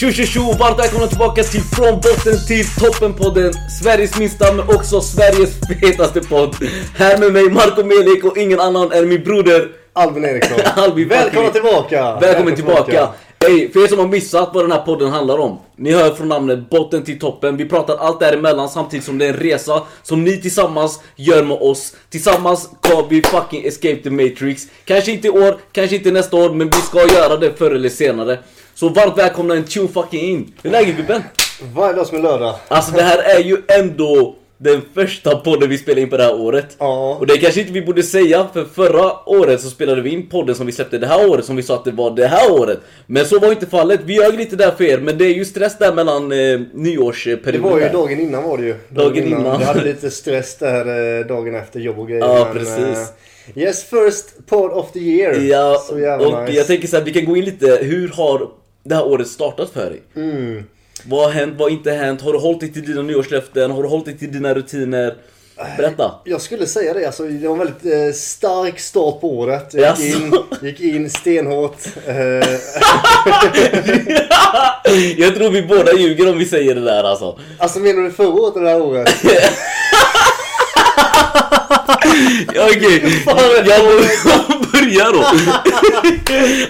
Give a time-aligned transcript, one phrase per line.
[0.00, 0.40] Tjo tjo tjo!
[0.58, 3.52] Varmt välkomna tillbaka till Från botten till toppen podden.
[3.82, 6.56] Sveriges minsta men också Sveriges fetaste podd.
[6.94, 9.68] Här med mig Marco Melik och ingen annan än min broder.
[9.92, 10.58] Albin Eriksson.
[10.76, 12.18] Albin Välkomna tillbaka!
[12.20, 13.08] Välkommen tillbaka!
[13.40, 15.58] Hej, för er som har missat vad den här podden handlar om.
[15.76, 17.56] Ni hör från namnet botten till toppen.
[17.56, 21.56] Vi pratar allt däremellan samtidigt som det är en resa Som ni tillsammans gör med
[21.56, 21.96] oss.
[22.10, 24.62] Tillsammans ska vi fucking escape the matrix.
[24.84, 27.88] Kanske inte i år, kanske inte nästa år Men vi ska göra det förr eller
[27.88, 28.38] senare
[28.80, 31.22] Så varmt välkomna en tune fucking in Hur är läget gubben?
[31.74, 32.54] Varje dag som är lördag.
[32.68, 36.40] Alltså det här är ju ändå den första podden vi spelar in på det här
[36.40, 36.76] året.
[36.78, 37.16] Ja.
[37.20, 40.54] Och det kanske inte vi borde säga, för förra året så spelade vi in podden
[40.54, 42.80] som vi släppte det här året, som vi sa att det var det här året.
[43.06, 45.44] Men så var inte fallet, vi ljög lite där för er, men det är ju
[45.44, 47.62] stress där mellan eh, nyårsperioden.
[47.62, 47.92] Det var ju där.
[47.92, 48.74] dagen innan var det ju.
[48.88, 49.58] Dagen innan.
[49.58, 52.24] Vi hade lite stress där eh, dagen efter jobb och grejer.
[52.24, 52.98] Ja, men, precis.
[52.98, 53.06] eh,
[53.54, 55.34] Yes, first pod of the year.
[55.40, 56.52] Ja, Så jävla och nice.
[56.56, 58.48] jag tänker så här, vi kan gå in lite, hur har
[58.82, 60.02] det här året startat för dig?
[60.16, 60.64] Mm.
[61.04, 62.20] Vad har hänt, vad har inte hänt?
[62.20, 63.70] Har du hållit dig till dina nyårslöften?
[63.70, 65.14] Har du hållit dig till dina rutiner?
[65.76, 66.14] Berätta!
[66.24, 69.74] Jag skulle säga det, alltså, det var en väldigt eh, stark start på året.
[69.74, 71.76] Jag gick, in, gick in stenhårt.
[74.84, 77.38] Eh, jag tror vi båda ljuger om vi säger det där alltså.
[77.58, 79.08] alltså menar du förra året eller det här året?
[82.48, 83.22] Okej,
[83.66, 83.82] jag
[84.72, 85.24] börjar då.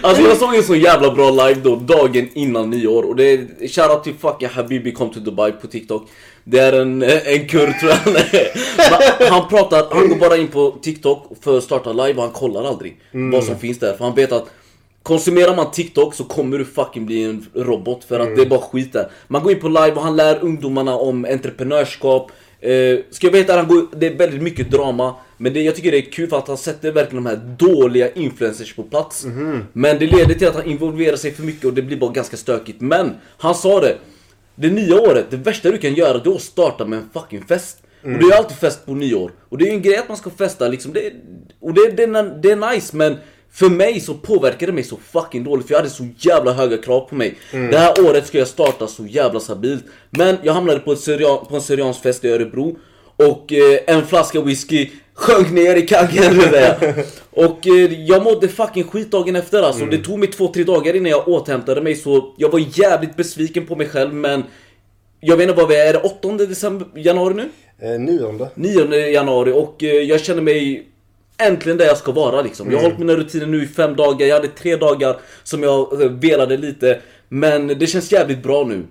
[0.08, 3.02] Alltså jag såg en så jävla bra live då, dagen innan nyår.
[3.02, 6.08] Och det är shoutout till fucking Habibi come to Dubai på TikTok.
[6.44, 11.32] Det är en, en kurd tror jag han pratar, han går bara in på TikTok
[11.44, 12.96] för att starta live och han kollar aldrig
[13.32, 13.96] vad som finns där.
[13.96, 14.46] För han vet att
[15.02, 18.60] Konsumerar man TikTok så kommer du fucking bli en robot för att det är bara
[18.60, 19.10] skit där.
[19.28, 22.30] Man går in på live och han lär ungdomarna om entreprenörskap.
[22.60, 25.14] Eh, ska jag veta, han går, det är väldigt mycket drama.
[25.42, 28.10] Men det, jag tycker det är kul för att han sätter verkligen de här dåliga
[28.12, 29.24] influencers på plats.
[29.72, 32.36] Men det leder till att han involverar sig för mycket och det blir bara ganska
[32.36, 32.80] stökigt.
[32.80, 33.96] Men han sa det.
[34.54, 37.42] Det nya året, det värsta du kan göra det är att starta med en fucking
[37.44, 37.82] fest.
[38.02, 39.32] Och det är alltid fest på nyår.
[39.48, 40.92] Och det är ju en grej att man ska festa liksom.
[40.92, 41.12] Det,
[41.60, 43.16] och det, det, är- det är nice men
[43.52, 46.76] för mig så påverkade det mig så fucking dåligt för jag hade så jävla höga
[46.76, 47.34] krav på mig.
[47.70, 49.84] Det här året ska jag starta så jävla stabilt.
[50.10, 52.76] Men jag hamnade på, ett syrian, på en syriansk fest i Örebro.
[53.28, 56.40] Och eh, en flaska whisky sjönk ner i kaggen.
[57.30, 59.84] Och eh, jag mådde fucking skit dagen efter alltså.
[59.84, 63.66] Det tog mig två, tre dagar innan jag återhämtade mig så jag var jävligt besviken
[63.66, 64.44] på mig själv men
[65.20, 67.48] jag vet inte vad vi är, är det 8 december, januari nu?
[67.78, 68.48] Eh, nionde.
[68.54, 70.86] 9 januari och eh, jag känner mig
[71.38, 72.70] äntligen där jag ska vara liksom.
[72.70, 75.96] Jag har hållit mina rutiner nu i fem dagar, jag hade tre dagar som jag
[76.20, 77.00] velade lite.
[77.28, 78.84] Men det känns jävligt bra nu.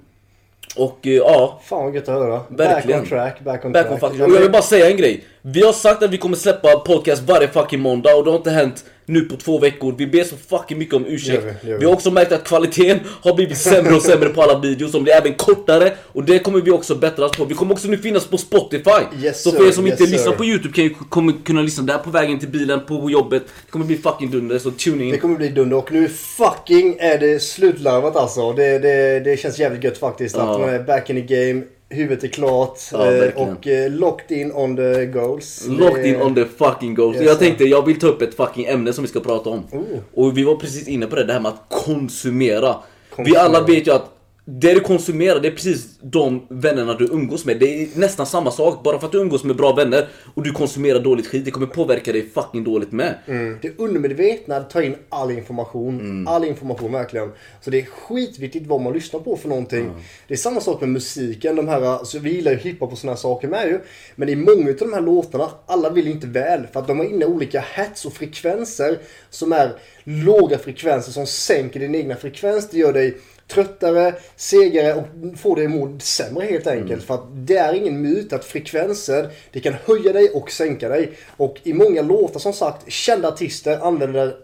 [0.80, 2.42] Och eh, ja, Fan vad gött att höra.
[2.50, 3.00] Verkligen.
[3.00, 4.12] Back on track, back on back on track.
[4.12, 5.24] Och jag vill bara säga en grej.
[5.42, 8.52] Vi har sagt att vi kommer släppa podcast varje fucking måndag och det har inte
[8.52, 9.96] hänt nu på två veckor.
[9.98, 11.44] Vi ber så fucking mycket om ursäkt.
[11.44, 11.86] Gör vi, gör vi vi.
[11.86, 14.92] har också märkt att kvaliteten har blivit sämre och sämre på alla videos.
[14.92, 17.46] De blir även kortare och det kommer vi också bättras på.
[17.46, 19.24] Vi kommer också nu finnas på Spotify.
[19.24, 21.84] Yes, så för er som Yes, inte lyssnar på YouTube kan ju kommer kunna lyssna
[21.84, 23.44] där på vägen till bilen, på jobbet.
[23.66, 25.12] Det kommer bli fucking dunder, så tune in.
[25.12, 28.54] Det kommer bli dunder och nu fucking är det slutlarvat alltså.
[28.54, 31.64] Det, det, det känns jävligt gött faktiskt att man är back in the game.
[31.90, 35.66] Huvudet är klart Ja, eh, och eh, locked in on the goals.
[35.68, 37.16] Locked in on the fucking goals.
[37.18, 39.64] Yes, jag tänkte jag vill ta upp ett fucking ämne som vi ska prata om.
[39.72, 39.84] Oh.
[40.14, 42.76] Och vi var precis inne på det, det här med att konsumera.
[43.10, 43.42] Vi Konsumera.
[43.42, 44.19] alla vet ju att
[44.52, 47.60] det du konsumerar, det är precis de vännerna du umgås med.
[47.60, 48.84] Det är nästan samma sak.
[48.84, 51.68] Bara för att du umgås med bra vänner och du konsumerar dåligt skit, det kommer
[51.68, 53.16] påverka dig fucking dåligt med.
[53.26, 53.58] Mm.
[53.62, 56.00] Det undermedvetna tar in all information.
[56.00, 56.28] Mm.
[56.28, 57.32] All information verkligen.
[57.62, 59.92] Så det är skitviktigt vad man lyssnar på för någonting.
[60.28, 61.56] Det är samma sak med musiken.
[61.56, 63.80] De här, alltså, vi gillar ju hiphop och här saker med ju.
[64.16, 66.68] Men i många av de här låtarna, alla vill inte väl.
[66.74, 68.98] För att de har inne olika hets och frekvenser
[69.30, 69.72] som är
[70.04, 72.70] låga frekvenser som sänker din egna frekvens.
[72.70, 73.18] Det gör dig
[73.50, 75.06] tröttare, segare och
[75.40, 77.04] får dig att må sämre helt enkelt.
[77.04, 81.12] För att det är ingen myt att frekvenser, det kan höja dig och sänka dig.
[81.38, 84.36] Och i många låtar som sagt, kända artister använder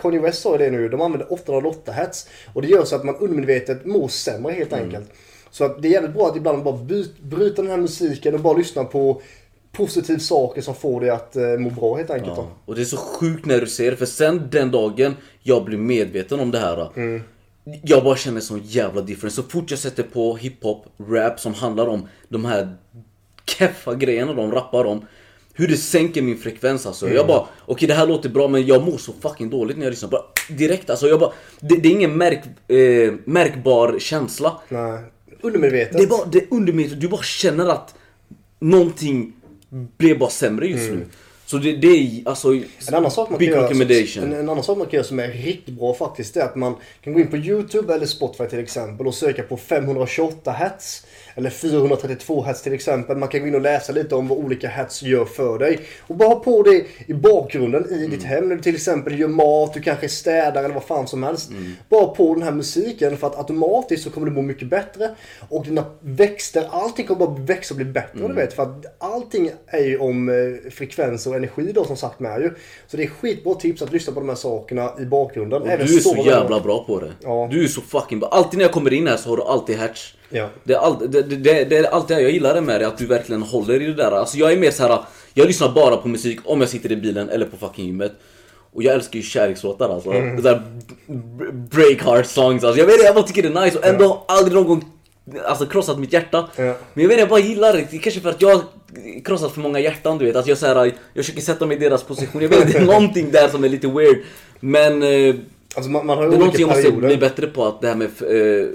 [0.00, 2.28] Kanye West sa det nu, de använder 808 hets.
[2.52, 5.10] Och det gör så att man undermedvetet mår sämre helt enkelt.
[5.50, 8.40] Så att det är jävligt bra att ibland bara byt, bryta den här musiken och
[8.40, 9.22] bara lyssna på
[9.72, 12.36] positiva saker som får dig att eh, må bra helt enkelt.
[12.36, 12.48] Ja.
[12.64, 15.80] Och det är så sjukt när du ser det, för sen den dagen jag blev
[15.80, 16.88] medveten om det här.
[17.64, 19.42] Jag bara känner sån jävla difference.
[19.42, 22.76] Så fort jag sätter på hiphop, rap som handlar om de här
[23.46, 25.06] keffa grejerna de rappar om.
[25.54, 27.10] Hur det sänker min frekvens alltså.
[27.10, 29.90] Jag bara, okej det här låter bra men jag mår så fucking dåligt när jag
[29.90, 30.08] lyssnar.
[30.08, 31.08] Bara, direkt alltså.
[31.08, 34.60] Jag bara, det, det är ingen märk, eh, märkbar känsla.
[34.68, 35.00] Nej.
[35.40, 35.96] Undermedvetet.
[35.96, 37.00] Det är bara, det är undermedvetet.
[37.00, 37.94] Du bara känner att
[38.58, 39.32] någonting
[39.96, 41.06] blev bara sämre just nu.
[41.52, 42.54] Så det, det är alltså...
[42.88, 44.24] En annan sak man kan big göra, recommendation.
[44.24, 46.76] en, en annan sak man kan göra som är riktigt bra faktiskt är att man
[47.04, 51.06] kan gå in på YouTube eller Spotify till exempel och söka på 528 hats.
[51.34, 53.16] Eller 432 hats till exempel.
[53.16, 55.78] Man kan gå in och läsa lite om vad olika hats gör för dig.
[56.00, 58.10] Och bara ha på det i bakgrunden i Mm.
[58.10, 61.22] ditt hem när du till exempel gör mat, du kanske städar eller vad fan som
[61.22, 61.50] helst.
[61.50, 61.72] Mm.
[61.88, 65.10] Bara på den här musiken för att automatiskt så kommer du må mycket bättre.
[65.48, 68.28] Och dina växter, allting kommer bara växa och bli bättre Mm.
[68.28, 68.52] du vet.
[68.54, 72.50] För att allting är ju om eh, frekvenser och energi då som sagt med ju.
[72.86, 75.62] Så det är skitbra tips att lyssna på de här sakerna i bakgrunden.
[75.62, 77.12] Och du är så jävla bra på det.
[77.22, 77.48] Ja.
[77.50, 78.28] Du är så fucking bra.
[78.28, 80.14] Alltid när jag kommer in här så har du alltid hatch.
[80.32, 80.48] Ja.
[80.64, 82.98] Det är, all, det, det, det, är alltid det jag gillar det med det, att
[82.98, 84.12] du verkligen håller i det där.
[84.12, 84.98] Alltså jag är mer så här.
[85.34, 88.12] jag lyssnar bara på musik om jag sitter i bilen eller på fucking gymmet.
[88.72, 90.10] Och jag älskar ju kärlekslåtar alltså.
[90.10, 90.42] Mm.
[90.42, 90.62] Där
[91.52, 92.80] breakheart songs alltså.
[92.80, 94.84] Jag vet inte, jag bara tycker det är nice och ändå har aldrig någon gång
[95.44, 96.48] alltså, krossat mitt hjärta.
[96.56, 96.62] Ja.
[96.94, 97.98] Men jag vet inte, jag bara gillar det.
[97.98, 98.62] Kanske för att jag
[99.24, 100.36] krossat för många hjärtan du vet.
[100.36, 102.42] Att jag, så här, jag försöker sätta mig i deras position.
[102.42, 104.18] Jag vet inte, det är någonting där som är lite weird.
[104.60, 105.34] Men eh,
[105.76, 107.94] Alltså man, man har det är olika jag måste bli bättre på att det här
[107.94, 108.68] med eh,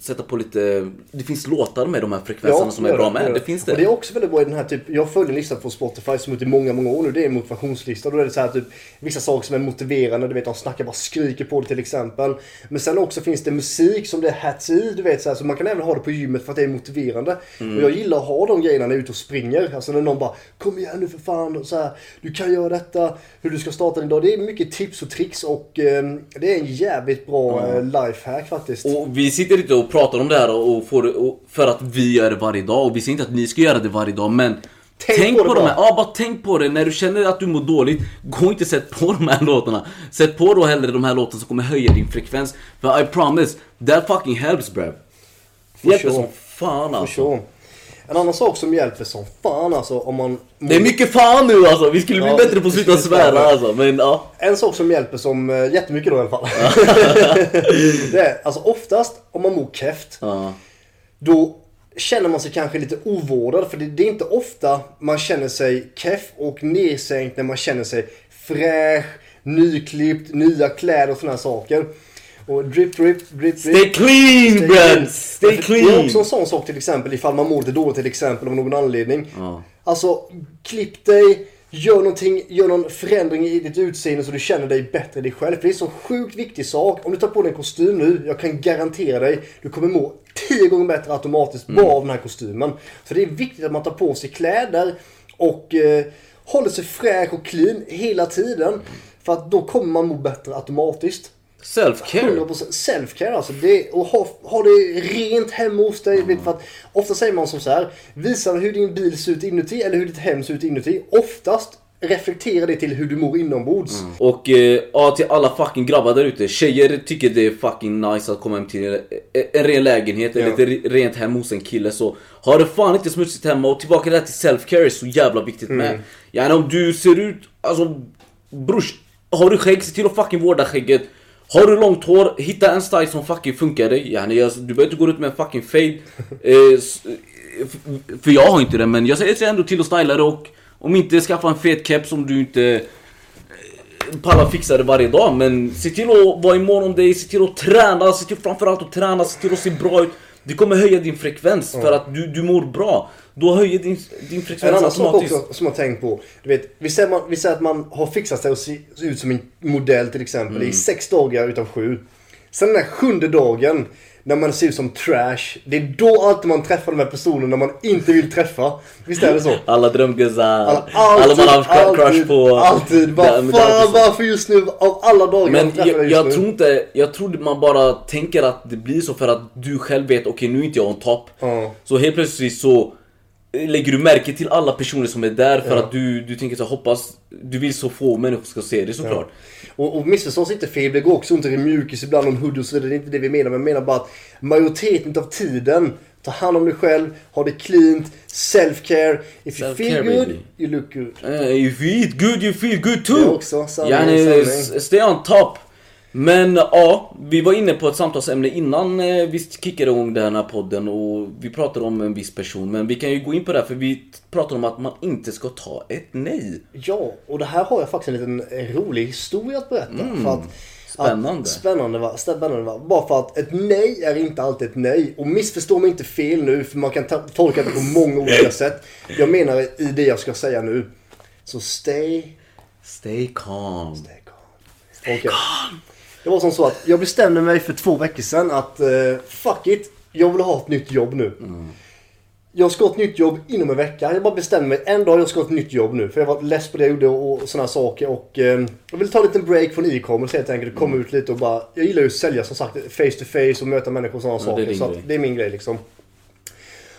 [0.00, 3.22] sätta på lite Det finns låtar med de här frekvenserna som är bra det, med.
[3.22, 3.72] gör Det finns det.
[3.72, 5.70] Och det är också väldigt bra i den här typ, jag följer en lista på
[5.70, 7.12] Spotify som ut i många, många år nu.
[7.12, 8.10] Det är en motivationslista.
[8.10, 8.64] Då är det så här typ
[9.00, 10.28] vissa saker som är motiverande.
[10.28, 12.34] Du vet, de snackar bara skriker på det till exempel.
[12.68, 14.92] Men sen också finns det musik som det är hats i.
[14.96, 16.62] Du vet så här, så man kan även ha det på gymmet för att det
[16.62, 17.36] är motiverande.
[17.60, 17.76] Mm.
[17.76, 19.74] Och jag gillar att ha de grejerna när jag är ute och springer.
[19.74, 21.56] Alltså när någon bara Kom igen nu för fan.
[21.56, 21.90] Och så här,
[22.20, 23.18] du kan göra detta.
[23.42, 24.22] Hur du ska starta din dag.
[24.22, 26.02] Det är mycket tips och tricks och eh,
[26.42, 28.86] det är en jävligt bra eh, lifehack faktiskt.
[28.86, 32.12] Och vi sitter inte och pratar om det här och får och, för att vi
[32.16, 32.86] gör det varje dag.
[32.86, 34.56] Och vi säger inte att ni ska göra det varje dag men
[35.06, 35.68] Tänk Tänk, på det på, de bara.
[35.72, 38.64] här, ja bara tänk på det när du känner att du mår dåligt Gå inte
[38.64, 41.92] sätt på de här låtarna Sätt på då hellre de här låtarna som kommer höja
[41.92, 44.92] din frekvens För I promise, that fucking helps bruv
[45.80, 46.12] Hjälper sure.
[46.12, 46.26] som
[46.58, 47.40] fan For alltså sure.
[48.12, 50.38] En annan sak som hjälper som fan alltså om man...
[50.58, 53.38] Det är mycket fan nu alltså, vi skulle bli Ja, bättre på att sluta svära
[53.38, 56.44] alltså men ja En sak som hjälper som eh, jättemycket då i alla fall.
[58.12, 60.18] det är alltså oftast om man mår keft.
[60.20, 60.52] Ja.
[61.18, 61.56] Då
[61.96, 63.70] känner man sig kanske lite ovårdad.
[63.70, 67.84] För det, det är inte ofta man känner sig keff och nedsänkt när man känner
[67.84, 68.06] sig
[68.46, 69.04] fräsch,
[69.42, 71.86] nyklippt, nya kläder och sådana saker.
[72.46, 73.94] Och drip, drip, drip, Stay drip.
[73.94, 75.06] clean Stay bruv!
[75.06, 76.04] Stay För Det är clean!
[76.04, 78.74] också en sån sak till exempel ifall man mår lite dåligt till exempel av någon
[78.74, 79.26] anledning.
[79.36, 79.62] Ja.
[79.84, 80.20] Alltså,
[80.62, 85.20] klipp dig, gör någonting, gör någon förändring i ditt utseende så du känner dig bättre
[85.20, 85.54] i dig själv.
[85.56, 87.00] För det är en så sjukt viktig sak.
[87.06, 90.12] Om du tar på dig en kostym nu, jag kan garantera dig, du kommer må
[90.48, 92.72] tio gånger bättre automatiskt bara av den här kostymen.
[93.04, 94.94] Så det är viktigt att man tar på sig kläder
[95.36, 96.04] och eh,
[96.44, 98.80] håller sig fräsch och clean hela tiden.
[99.22, 101.30] För att då kommer man må bättre automatiskt.
[101.62, 103.52] Self-care 100% self-care alltså.
[103.52, 104.70] Det, och ha, ha det
[105.00, 106.22] rent hemma hos dig.
[106.22, 106.62] Vet, för att
[106.92, 107.90] ofta säger man som så här.
[108.14, 111.02] Visa hur din bil ser ut inuti eller hur ditt hem ser ut inuti.
[111.10, 113.92] Oftast reflekterar det till hur du mår inombords.
[114.18, 116.48] Och eh, ja, till alla fucking grabbar där ute.
[116.48, 119.00] Tjejer tycker det är fucking nice att komma hem till en,
[119.52, 120.52] en ren lägenhet eller Ja.
[120.52, 121.90] ett re- rent hem hos en kille.
[121.90, 125.44] Så har du fan inte smutsigt hemma och tillbaka där till self-care är så jävla
[125.44, 125.78] viktigt Mm.
[125.78, 125.98] med.
[126.32, 128.00] Gärna om du ser ut, alltså
[128.50, 128.94] brors,
[129.30, 131.02] har du skägg, se till att fucking vårda skägget.
[131.52, 134.12] Har du långt hår, hitta en style som fucking funkar dig.
[134.12, 135.98] Yani, alltså, du behöver inte gå ut med en fucking fade.
[136.42, 137.66] Eh, eh,
[138.22, 140.96] för jag har inte det men jag säger ändå till att styla det och om
[140.96, 142.82] inte skaffa en fet keps om du inte
[144.22, 147.28] pallar fixa det varje dag men se till att vara i mån om dig, se
[147.28, 150.10] till att träna, se till framförallt att träna, se till att se bra ut.
[150.44, 153.10] Det kommer höja din frekvens för att du, du mår bra.
[153.34, 153.98] Då höjer din,
[154.30, 156.20] din En frekvens annan sak också som jag tänkt på.
[156.42, 159.06] Du vet, vi säger, man, vi säger att man har fixat sig och se se
[159.06, 160.68] ut som en modell till exempel Mm.
[160.68, 161.98] i sex dagar utav sju.
[162.50, 163.86] Sen den där sjunde dagen
[164.24, 165.58] när man ser ut som trash.
[165.64, 168.72] Det är då alltid man träffar de här personerna man inte vill träffa.
[169.04, 169.54] Visst är det så?
[169.66, 172.56] Alla drömguzzar, Alla, alla man har cr- crush på.
[172.56, 173.14] Alltid.
[173.14, 174.66] Bara, men fan varför just nu?
[174.78, 178.70] Av alla dagar Men jag jag, jag tror inte, jag tror man bara tänker att
[178.70, 181.30] det blir så för att du själv vet, okej nu är inte jag on top.
[181.40, 181.70] Ja.
[181.84, 182.92] Så helt plötsligt så
[183.52, 185.82] lägger du märke till alla personer som är där för Ja.
[185.82, 189.30] att du, du tänker så hoppas, du vill så få människor ska se det såklart.
[189.76, 192.66] Och, och missförstås inte fel, det går också inte i mjukis ibland om hoodie och
[192.66, 192.88] så vidare.
[192.88, 193.44] Det är inte det vi menar.
[193.50, 194.08] Men jag menar bara att
[194.40, 195.92] majoriteten av tiden,
[196.22, 199.18] ta hand om dig själv, ha det cleant, self-care.
[199.44, 200.38] If you feel good, baby.
[200.58, 201.12] you look good.
[201.24, 203.18] Uh, if you eat good you feel good Det too.
[203.18, 205.58] är också sanning, Yani, stay on top.
[206.12, 210.42] Men ja, vi var inne på ett samtalsämne innan eh, vi kickade igång den här
[210.42, 212.70] podden och vi pratade om en viss person.
[212.70, 214.92] Men vi kan ju gå in på det här för vi pratar om att man
[215.00, 216.62] inte ska ta ett nej.
[216.72, 219.96] Ja, och det här har jag faktiskt en liten eh, rolig historia att berätta.
[220.22, 220.48] För att, Mm.
[221.06, 221.40] Spännande.
[221.40, 222.16] Att, spännande, va?
[222.16, 222.78] spännande va?
[222.78, 225.14] Bara för att ett nej är inte alltid ett nej.
[225.16, 227.04] Och missförstå mig inte fel nu, för man kan
[227.34, 228.82] tolka det på många olika sätt.
[229.18, 230.90] Jag menar i det jag ska säga nu.
[231.44, 232.22] Så stay,
[232.82, 233.96] Stay calm.
[233.96, 235.18] stay calm.
[235.18, 235.30] Okej.
[236.24, 238.88] Det var som så att jag bestämde mig för två veckor sedan att eh,
[239.28, 241.32] fuck it, jag vill ha ett nytt jobb nu.
[242.54, 244.12] Jag ska ha ett nytt jobb inom en vecka.
[244.12, 246.08] Jag bara bestämde mig en dag jag ska ha ett nytt jobb nu.
[246.08, 248.08] För jag var less på det jag gjorde och sådana saker.
[248.08, 250.74] Och eh, jag vill ta en liten break från e-commerce helt enkelt.
[250.76, 251.62] Komma ut lite och bara...
[251.74, 254.38] Jag gillar ju att sälja som sagt face to face och möta människor och sådana
[254.38, 254.66] Ja, det saker.
[254.66, 255.78] din Så att, det är min grej liksom.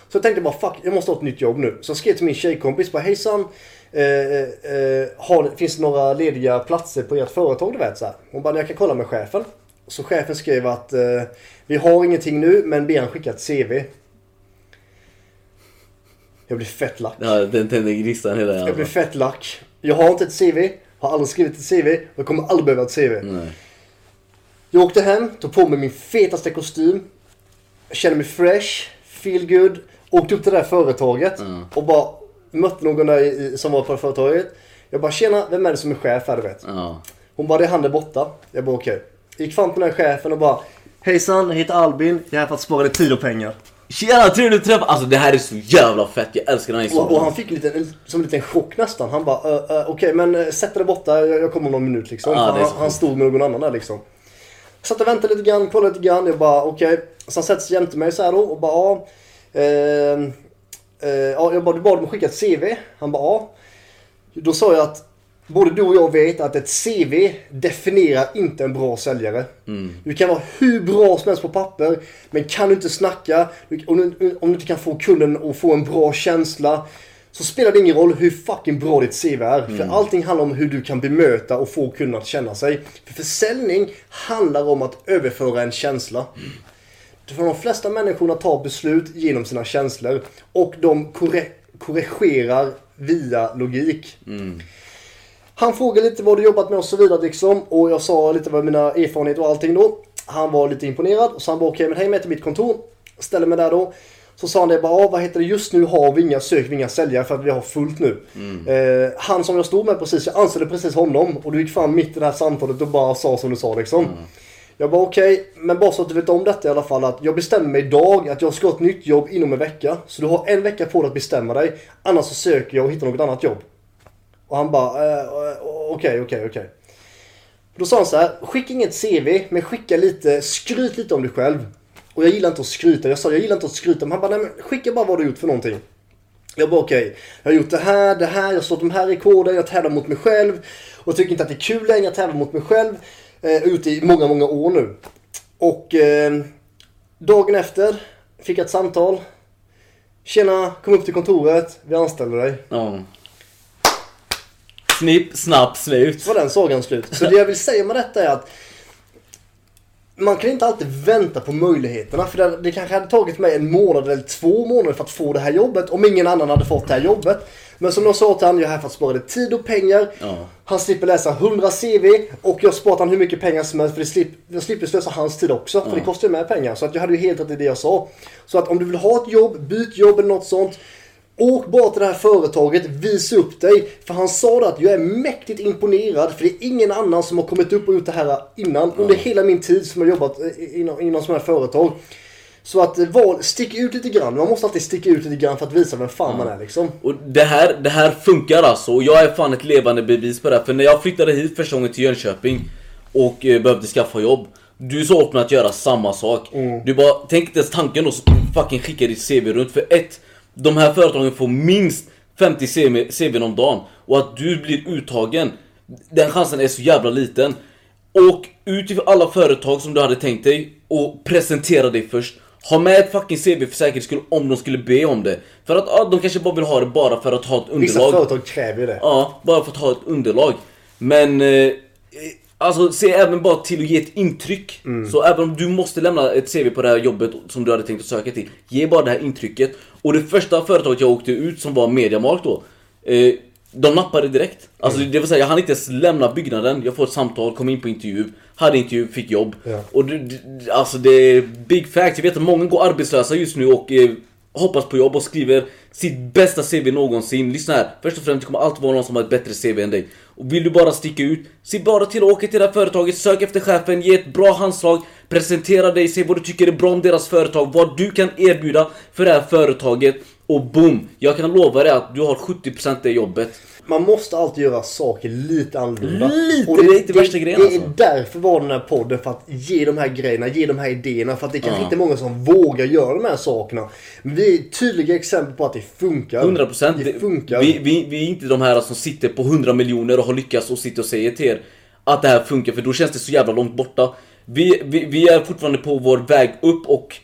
[0.10, 1.78] Så jag tänkte bara fuck, jag måste ha ett nytt jobb nu.
[1.82, 3.46] Så jag skrev till min tjejkompis bara hejsan.
[3.94, 4.04] Eh,
[4.74, 8.14] eh, har, finns det några lediga platser på ert företag du vet så här.
[8.32, 9.44] Hon bara jag kan kolla med chefen.
[9.88, 11.22] Så chefen skrev att eh,
[11.66, 13.84] vi har ingenting nu men ber han skicka ett CV.
[16.48, 17.16] Jag blir fett lack.
[17.20, 19.62] Ja, den tänder gnistan hela Jag blir fett lack.
[19.82, 20.70] Jag har inte ett CV.
[21.00, 21.88] Har aldrig skrivit ett CV.
[21.88, 23.24] Och jag kommer aldrig behöva ett CV.
[23.24, 23.52] Nej.
[24.70, 27.04] Jag åkte hem, tog på mig min fetaste kostym.
[27.92, 28.68] Kände mig fresh,
[29.06, 29.80] feel good.
[30.10, 31.66] Åkte upp till det där företaget Mm.
[31.76, 32.08] och bara
[32.54, 34.46] mötte någon där i, som var på företaget.
[34.90, 36.64] Jag bara tjena, vem är det som är chef här du vet?
[36.68, 37.02] Ja.
[37.36, 38.28] Hon bara det är han där borta.
[38.52, 39.04] Jag bara okej.
[39.38, 40.60] Gick fram till den här chefen och bara
[41.02, 42.20] Hejsan, jag heter Albin.
[42.30, 43.56] Jag är här för att spara dig tid och pengar.
[43.90, 44.86] Tjena, trevligt att träffa.
[44.86, 46.30] Alltså det här är så jävla fett.
[46.34, 47.24] Jag älskar den här Och, och historien.
[47.24, 49.10] han fick en, som en liten chock nästan.
[49.10, 51.84] Han bara uh, uh, okej men uh, sätt dig borta, jag, jag kommer om någon
[51.84, 52.34] minut liksom.
[52.34, 54.00] Är han, han stod med någon annan där liksom.
[54.82, 56.28] Satt och väntade lite grann, kollade lite grann.
[56.28, 57.06] Jag bara okej.
[57.28, 58.72] Så han sätter sig jämte mig så här då och bara
[59.52, 59.62] ja.
[59.62, 60.20] eh,
[61.10, 62.64] ja jag bara, du bad att skicka ett CV.
[63.00, 63.52] Han bara ja.
[64.34, 65.10] Då sa jag att
[65.48, 69.46] både du och jag vet att ett CV definierar inte en bra säljare.
[70.04, 72.00] Du kan vara hur bra som helst på papper,
[72.32, 73.50] men kan du inte snacka,
[73.88, 76.88] om du, om du inte kan få kunden att få en bra känsla,
[77.32, 79.62] så spelar det ingen roll hur fucking bra ditt CV är.
[79.78, 82.80] För allting handlar om hur du kan bemöta och få kunden att känna sig.
[83.06, 86.26] För försäljning handlar om att överföra en känsla.
[87.28, 94.18] För de flesta människorna tar beslut genom sina känslor och de korre- korrigerar via logik.
[95.56, 97.64] Han frågade lite vad du jobbat med och så vidare liksom.
[97.70, 99.98] Och jag sa lite vad mina erfarenheter och allting då.
[100.26, 102.78] Han var lite imponerad och så han bara okej men häng med till mitt kontor.
[103.20, 103.94] Ställer mig där då.
[104.36, 106.66] Så sa han det bara, ah, vad heter det, just nu har vi inga sök,
[106.70, 108.18] vi inga säljare för att vi har fullt nu.
[108.68, 111.96] Eh, han som jag stod med precis, jag anställde precis honom och du gick fram
[111.96, 114.06] mitt i det här samtalet och bara sa som du sa liksom.
[114.78, 117.20] Jag bara okej, men bara så att du vet om detta i alla fall att
[117.22, 119.98] jag bestämmer mig idag att jag ska ha ett nytt jobb inom en vecka.
[120.08, 121.74] Så du har en vecka på dig att bestämma dig.
[122.04, 123.58] Annars så söker jag och hittar något annat jobb.
[124.48, 125.58] Och han bara, eh, eh,
[125.90, 126.70] okej, okej, okej.
[127.76, 131.32] Då sa han så här, skicka inget CV, men skicka lite, skryt lite om dig
[131.32, 131.66] själv.
[132.14, 133.10] Och jag gillar inte att skryta.
[133.10, 134.06] Jag sa, jag gillar inte att skryta.
[134.06, 135.80] Men han bara, nej men skicka bara vad du har gjort för någonting.
[136.56, 137.16] Jag bara, okej.
[137.44, 139.92] Jag har gjort det här, det här, jag har slått de här rekorden, jag tävlar
[139.92, 140.66] mot mig själv.
[140.98, 142.96] Och jag tycker inte att det är kul längre, jag tävlar mot mig själv.
[143.44, 144.96] Eh, det i många, många år nu.
[145.58, 146.44] Och eh,
[147.18, 147.96] dagen efter
[148.40, 149.22] fick jag ett samtal.
[150.24, 152.54] Tjena, kom upp till kontoret, vi anställer dig.
[152.70, 153.00] Ja.
[155.00, 156.28] Snipp, snapp, slut.
[156.28, 157.06] Var den sagan slut.
[157.12, 158.50] Så det jag vill säga med detta är att
[160.16, 162.26] man kan inte alltid vänta på möjligheterna.
[162.26, 165.34] För det, det kanske hade tagit mig en månad eller två månader för att få
[165.34, 165.90] det här jobbet.
[165.90, 167.50] Om ingen annan hade fått det här jobbet.
[167.84, 170.12] Men som jag sa till honom, jag är här för att spara tid och pengar.
[170.20, 170.36] Ja.
[170.66, 172.06] Han slipper läsa 100 CV.
[172.42, 173.96] Och jag har sparat honom hur mycket pengar som helst.
[173.96, 175.82] För det slip, jag slipper slösa hans tid också.
[175.82, 176.76] För det kostar ju med pengar.
[176.76, 178.08] Så att jag hade ju helt rätt i det jag sa.
[178.46, 180.80] Så att om du vill ha ett jobb, byt jobb eller något sånt.
[181.38, 183.90] Åk bara till det här företaget, visa upp dig.
[184.06, 186.34] För han sa det att jag är mäktigt imponerad.
[186.34, 188.92] För det är ingen annan som har kommit upp och gjort det här innan.
[188.98, 191.92] Under hela min tid som jag har jobbat inom, inom sådana här företag.
[192.64, 194.38] Så att val, stick ut lite grann.
[194.38, 196.92] Man måste alltid sticka ut lite grann för att visa vem fan man är liksom.
[197.02, 198.94] Och det här, det här funkar alltså.
[198.94, 200.58] Och jag är fan ett levande bevis på det.
[200.58, 200.64] här.
[200.64, 202.62] För när jag flyttade hit första gången till Jönköping
[203.12, 204.48] och eh, behövde skaffa jobb.
[204.78, 206.50] Du sa åt mig att göra samma sak.
[206.86, 209.72] Du bara, tänk inte ens tanken så fucking skicka ditt CV runt.
[209.72, 210.20] För ett,
[210.54, 213.80] de här företagen får minst 50 CV, CVn om dagen.
[214.06, 215.52] Och att du blir uttagen,
[216.10, 217.56] den chansen är så jävla liten.
[218.14, 222.36] Åk ut till alla företag som du hade tänkt dig och presentera dig först.
[222.70, 225.40] Ha med ett fucking CV för säkerhets skull om de skulle be om det.
[225.66, 228.00] För att ja, de kanske bara vill ha det bara för att ha ett Vissa
[228.00, 228.12] underlag.
[228.12, 229.00] företag kräver ju det.
[229.02, 230.54] Ja, bara för att ha ett underlag.
[230.98, 231.72] Men eh,
[232.58, 234.82] alltså se även bara till att ge ett intryck.
[235.12, 237.84] Så även om du måste lämna ett CV på det här jobbet som du hade
[237.84, 238.50] tänkt att söka till.
[238.70, 239.72] Ge bara det här intrycket.
[240.02, 242.64] Och det första företaget jag åkte ut som var Mediamarkt då.
[243.06, 243.34] Eh,
[243.72, 244.70] de nappade direkt.
[244.80, 246.82] Alltså det vill säga jag hann inte ens lämna byggnaden.
[246.86, 248.24] Jag får ett samtal, kom in på intervju.
[248.56, 249.56] Hade intervju, fick jobb.
[249.64, 249.84] Ja.
[249.92, 250.40] Och det,
[250.72, 252.18] alltså det är big fact.
[252.18, 254.10] Jag vet att många går arbetslösa just nu och eh,
[254.54, 257.54] hoppas på jobb och skriver sitt bästa CV någonsin.
[257.54, 257.90] Lyssna här.
[258.02, 260.08] Först och främst det kommer alltid vara någon som har ett bättre CV än dig.
[260.36, 263.18] Och vill du bara sticka ut, se bara till att åka till det här företaget,
[263.18, 265.02] sök efter chefen, ge ett bra handslag.
[265.30, 268.88] Presentera dig, säg vad du tycker är bra om deras företag, vad du kan erbjuda
[269.14, 270.16] för det här företaget.
[270.56, 271.10] Och boom!
[271.20, 273.50] Jag kan lova dig att du har 70% det jobbet.
[273.86, 276.28] Man måste alltid göra saker lite annorlunda.
[276.28, 277.82] Lite, Och det är inte värsta grejen, Det alltså.
[277.82, 280.90] är därför var den här podden, för att ge de här grejerna, ge de här
[280.90, 281.36] idéerna.
[281.36, 281.84] För att det kanske Ja.
[281.84, 283.90] inte är många som vågar göra de här sakerna.
[284.22, 286.44] Men vi är tydliga exempel på att det funkar.
[286.44, 287.60] 100% Det funkar.
[287.60, 290.72] Vi, vi, vi är inte de här som sitter på 100 miljoner och har lyckats
[290.72, 291.62] och sitter och säger till er
[292.04, 294.16] att det här funkar för då känns det så jävla långt borta.
[294.46, 297.16] Vi, vi, vi är fortfarande på vår väg upp och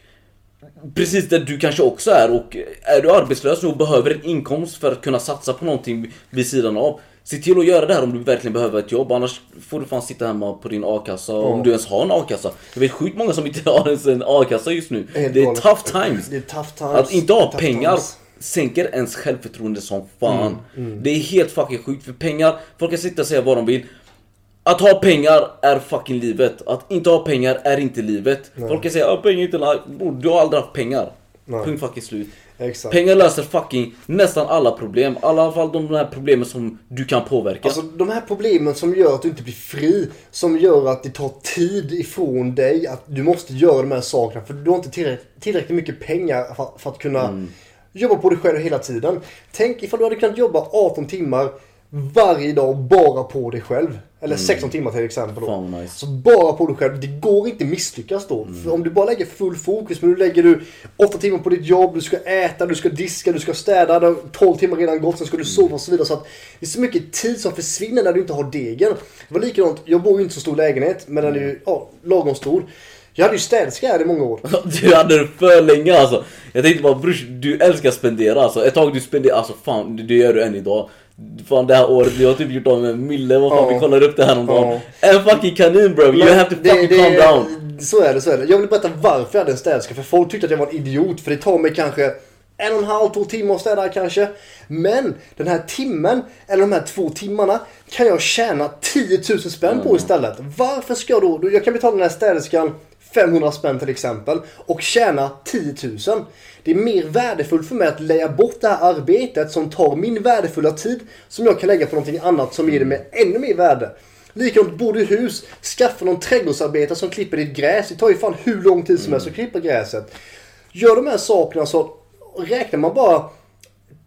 [0.96, 4.92] precis där du kanske också är och är du arbetslös och behöver en inkomst för
[4.92, 7.00] att kunna satsa på någonting vid sidan av.
[7.24, 9.86] Se till att göra det här om du verkligen behöver ett jobb annars får du
[9.86, 12.52] fan sitta hemma på din a-kassa om du ens har en a-kassa.
[12.74, 15.08] Jag vet sjukt många som inte har ens en a-kassa just nu.
[15.16, 16.28] Helt Det är tough times.
[16.28, 16.96] Det är tough times.
[16.96, 18.18] Att inte ha pengar times.
[18.40, 20.58] sänker ens självförtroende som fan.
[21.02, 23.86] Det är helt fucking sjukt för pengar, folk kan sitta och säga vad de vill.
[24.70, 26.68] Att ha pengar är fucking livet.
[26.68, 28.52] Att inte ha pengar är inte livet.
[28.68, 29.58] Folk kan säga att pengar är inte.
[29.58, 31.12] Bror, du har aldrig haft pengar.
[31.46, 31.66] Nej.
[31.66, 32.28] Punkt fucking slut.
[32.58, 32.94] Exakt.
[32.94, 35.14] Pengar löser fucking nästan alla problem.
[35.14, 37.68] I alla fall de här problemen som du kan påverka.
[37.68, 41.10] Alltså de här problemen som gör att du inte blir fri, som gör att det
[41.10, 44.90] tar tid ifrån dig, att du måste göra de här sakerna för du har inte
[44.92, 47.50] tillräckligt, tillräckligt mycket pengar för, för att kunna Mm.
[47.94, 49.22] jobba på dig själv hela tiden.
[49.52, 51.50] Tänk ifall du hade kunnat jobba 18 timmar
[51.90, 54.00] varje dag bara på dig själv.
[54.22, 55.44] Eller 16 timmar till exempel.
[55.44, 55.52] Då.
[55.52, 55.82] Mm.
[55.82, 56.00] Nice.
[56.00, 57.00] Så bara på dig själv.
[57.00, 58.44] Det går inte misslyckas då.
[58.44, 58.64] Mm.
[58.64, 60.62] För om du bara lägger full fokus, men nu lägger du
[60.98, 64.06] 8 timmar på ditt jobb, du ska äta, du ska diska, du ska städa, det
[64.06, 66.08] har 12 timmar redan gått, sen ska du sova och så vidare.
[66.08, 66.28] Så att
[66.60, 68.94] det är så mycket tid som försvinner när du inte har degen.
[69.28, 71.90] Det var likadant, jag bor ju inte så stor lägenhet, men den är ju ja,
[72.04, 72.66] lagom stor.
[73.14, 74.40] Jag hade ju städerska här i många år.
[74.82, 76.24] Du hade det för länge alltså.
[76.54, 78.66] Jag tänkte bara brors, du älskar spendera alltså.
[78.66, 80.90] Ett tag du spenderar, alltså fan det gör du än idag.
[81.50, 83.74] Fan det här året, vi har typ gjort av med mille, vad fan Ja.
[83.74, 84.80] vi kollade upp det här dagen.
[85.02, 85.08] Ja.
[85.10, 87.78] En fucking kanin bro, you have to det- fucking det- calm down.
[87.82, 88.46] Så är det, så är det.
[88.46, 89.94] Jag vill berätta varför jag hade en städerska.
[89.96, 91.22] För folk tyckte att jag var en idiot.
[91.22, 92.12] För det tar mig kanske
[92.58, 94.28] en och en halv, två timmar att städa kanske.
[94.68, 97.60] Men den här timmen, eller de här två timmarna,
[97.90, 100.34] kan jag tjäna 10 000 spänn på istället.
[100.58, 101.52] Varför ska jag då, då?
[101.52, 102.76] Jag kan betala den här städerskan
[103.14, 105.76] 500 spänn till exempel och tjäna 10
[106.08, 106.26] 000.
[106.64, 110.24] Det är mer värdefullt för mig att lägga bort det här arbetet som tar min
[110.24, 113.92] värdefulla tid som jag kan lägga på någonting annat som ger mig ännu mer värde.
[114.34, 115.44] Likadant, bor du i hus,
[115.78, 117.90] skaffa någon trädgårdsarbetare som klipper ditt gräs.
[117.90, 120.16] Det tar ju fan hur lång tid som helst att klippa gräset.
[120.72, 121.94] Gör de här sakerna så
[122.38, 123.30] räknar man bara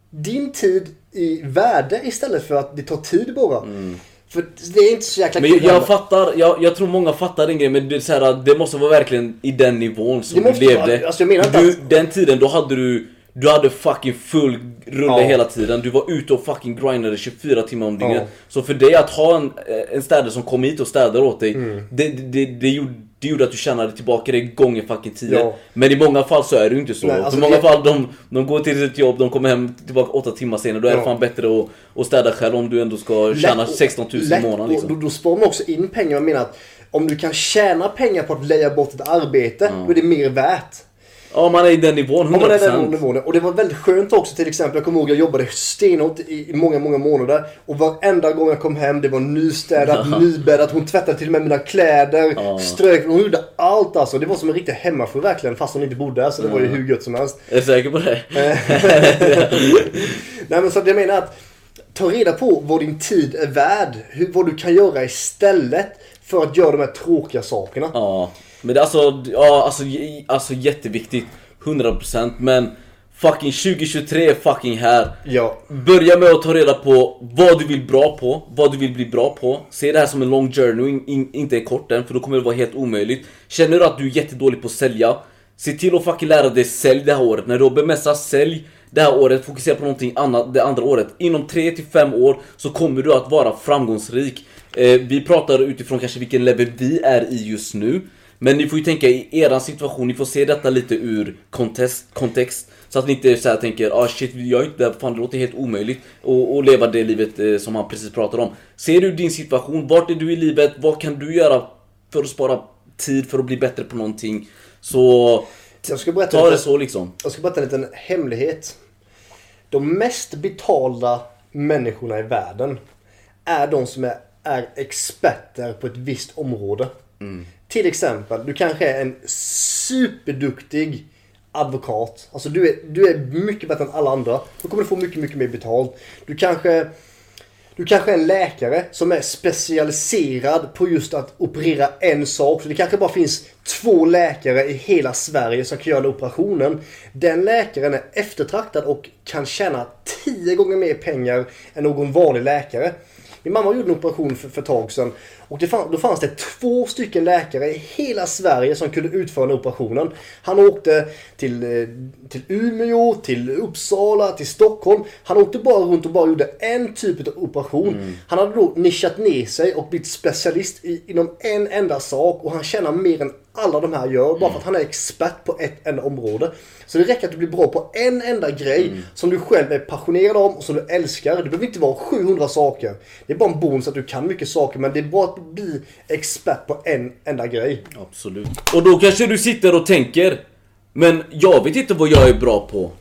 [0.09, 3.57] din tid i värde istället för att det tar tid bara.
[3.57, 3.99] Mm.
[4.33, 5.85] För det är inte så jäkla Men kul jag, jag heller.
[5.85, 8.77] fattar, jag, jag tror många fattar den grejen men det, är så här, det måste
[8.77, 10.97] vara verkligen i den nivån som Det måste du levde.
[10.97, 14.13] vara- alltså jag menar inte du, att- Den tiden då hade du du hade fucking
[14.13, 15.19] full rulle Ja.
[15.19, 15.81] hela tiden.
[15.81, 18.17] Du var ute och fucking grindade 24 timmar om dygnet.
[18.21, 18.27] Ja.
[18.47, 19.51] Så för dig att ha en,
[19.91, 21.53] en städare som kom hit och städade åt dig.
[21.53, 21.83] Mm.
[21.91, 22.93] Det, det, det, gjorde,
[23.27, 25.39] det gjorde att du tjänade tillbaka det gånger fucking 10.
[25.39, 25.55] Ja.
[25.73, 27.07] Men i många fall så är det ju inte så.
[27.07, 29.73] Nej, alltså för många det- fall de, de går till sitt jobb, de kommer hem
[29.85, 30.81] tillbaka 8 timmar senare.
[30.81, 31.03] Då är det Ja.
[31.03, 34.39] fan bättre att, att städa själv om du ändå ska tjäna Lätt- 16 000 i
[34.41, 34.69] månaden.
[34.69, 34.89] Liksom.
[34.89, 36.11] Då, då sparar man också in pengar.
[36.11, 36.57] Jag menar att
[36.91, 40.29] om du kan tjäna pengar på att leja bort ett arbete, då är det mer
[40.29, 40.75] värt.
[41.35, 42.33] Ja, man är i den nivån, 100%.
[42.35, 43.17] Om man är den nivån.
[43.17, 44.75] Och det var väldigt skönt också till exempel.
[44.75, 47.43] Jag kommer ihåg jag jobbade stenhårt i många, många månader.
[47.65, 50.71] Och varenda gång jag kom hem, det var nystädat, nybäddat.
[50.71, 52.59] Hon tvättade till och med mina kläder, Ja.
[52.59, 53.05] strök.
[53.07, 54.19] Hon gjorde allt alltså.
[54.19, 55.55] Det var som en riktig hemmafru verkligen.
[55.55, 56.31] Fast hon inte bodde där.
[56.31, 57.39] Så det var ju hur gött som helst.
[57.49, 58.21] Är du säker på det?
[60.47, 61.39] Nej men så jag menar att
[61.93, 63.93] ta reda på vad din tid är värd.
[64.09, 65.87] Hur, vad du kan göra istället
[66.23, 67.89] för att göra de här tråkiga sakerna.
[67.93, 68.31] Ja,
[68.63, 69.83] men det är alltså, ja, alltså,
[70.27, 71.25] alltså jätteviktigt.
[71.63, 72.71] 100% men
[73.15, 75.11] fucking 2023 är fucking här.
[75.25, 75.57] Ja.
[75.67, 79.05] Börja med att ta reda på vad du vill bra på, vad du vill bli
[79.05, 79.59] bra på.
[79.69, 82.19] Se det här som en long journey, in, in, inte en kort en, för då
[82.19, 83.27] kommer det vara helt omöjligt.
[83.47, 85.17] Känner du att du är jättedålig på att sälja,
[85.57, 87.47] se till att fucking lära dig sälj det här året.
[87.47, 91.07] När du har bemästrat sälj det här året, fokusera på någonting annat det andra året.
[91.17, 94.45] Inom 3-5 år så kommer du att vara framgångsrik.
[94.75, 98.01] Eh, vi pratar utifrån kanske vilken level vi är i just nu.
[98.43, 102.05] Men ni får ju tänka i eran situation, ni får se detta lite ur kontext,
[102.13, 102.71] kontext.
[102.89, 105.37] Så att ni inte så tänker ah shit jag är inte där, fan det låter
[105.37, 108.51] helt omöjligt och, och leva det livet eh, som han precis pratade om.
[108.75, 111.67] Ser du din situation, vart är du i livet, vad kan du göra
[112.13, 112.61] för att spara
[112.97, 114.49] tid för att bli bättre på någonting?
[114.81, 115.45] Så
[115.89, 117.13] Jag ska berätta ta lite- det så liksom.
[117.23, 118.77] Jag ska berätta en liten hemlighet.
[119.69, 122.79] De mest betalda människorna i världen
[123.45, 126.87] är de som är, är experter på ett visst område.
[127.73, 131.05] Till exempel, du kanske är en superduktig
[131.51, 132.29] advokat.
[132.31, 134.39] Alltså du är, du är mycket bättre än alla andra.
[134.61, 135.95] Då kommer du få mycket, mycket mer betalt.
[136.25, 136.87] Du kanske
[137.75, 142.61] du kanske är en läkare som är specialiserad på just att operera en sak.
[142.61, 146.81] Så det kanske bara finns två läkare i hela Sverige som kan göra den operationen.
[147.13, 149.87] Den läkaren är eftertraktad och kan tjäna
[150.23, 152.93] tio gånger mer pengar än någon vanlig läkare.
[153.43, 155.11] Min mamma gjorde en operation för, för ett tag sedan.
[155.53, 159.45] Och det fann, då fanns det två stycken läkare i hela Sverige som kunde utföra
[159.45, 160.11] den operationen.
[160.41, 161.05] Han åkte
[161.37, 161.87] till, eh,
[162.29, 165.03] till Umeå, till Uppsala, till Stockholm.
[165.23, 167.87] Han åkte bara runt och bara gjorde en typ av operation.
[167.87, 168.13] Mm.
[168.27, 172.43] Han hade då nischat ner sig och blivit specialist i, inom en enda sak.
[172.43, 174.39] Och han tjänar mer än alla de här gör.
[174.39, 176.51] Bara för att han är expert på ett enda område.
[176.85, 179.01] Så det räcker att du blir bra på en enda grej mm.
[179.13, 181.35] som du själv är passionerad om och som du älskar.
[181.35, 182.95] Det behöver inte vara 700 saker.
[183.27, 185.39] Det är bara en bonus att du kan mycket saker men det är bra att
[185.43, 187.83] bli expert på en enda grej.
[188.01, 188.47] Absolut.
[188.73, 190.39] Och då kanske du sitter och tänker
[190.93, 192.91] Men jag vet inte vad jag är bra på.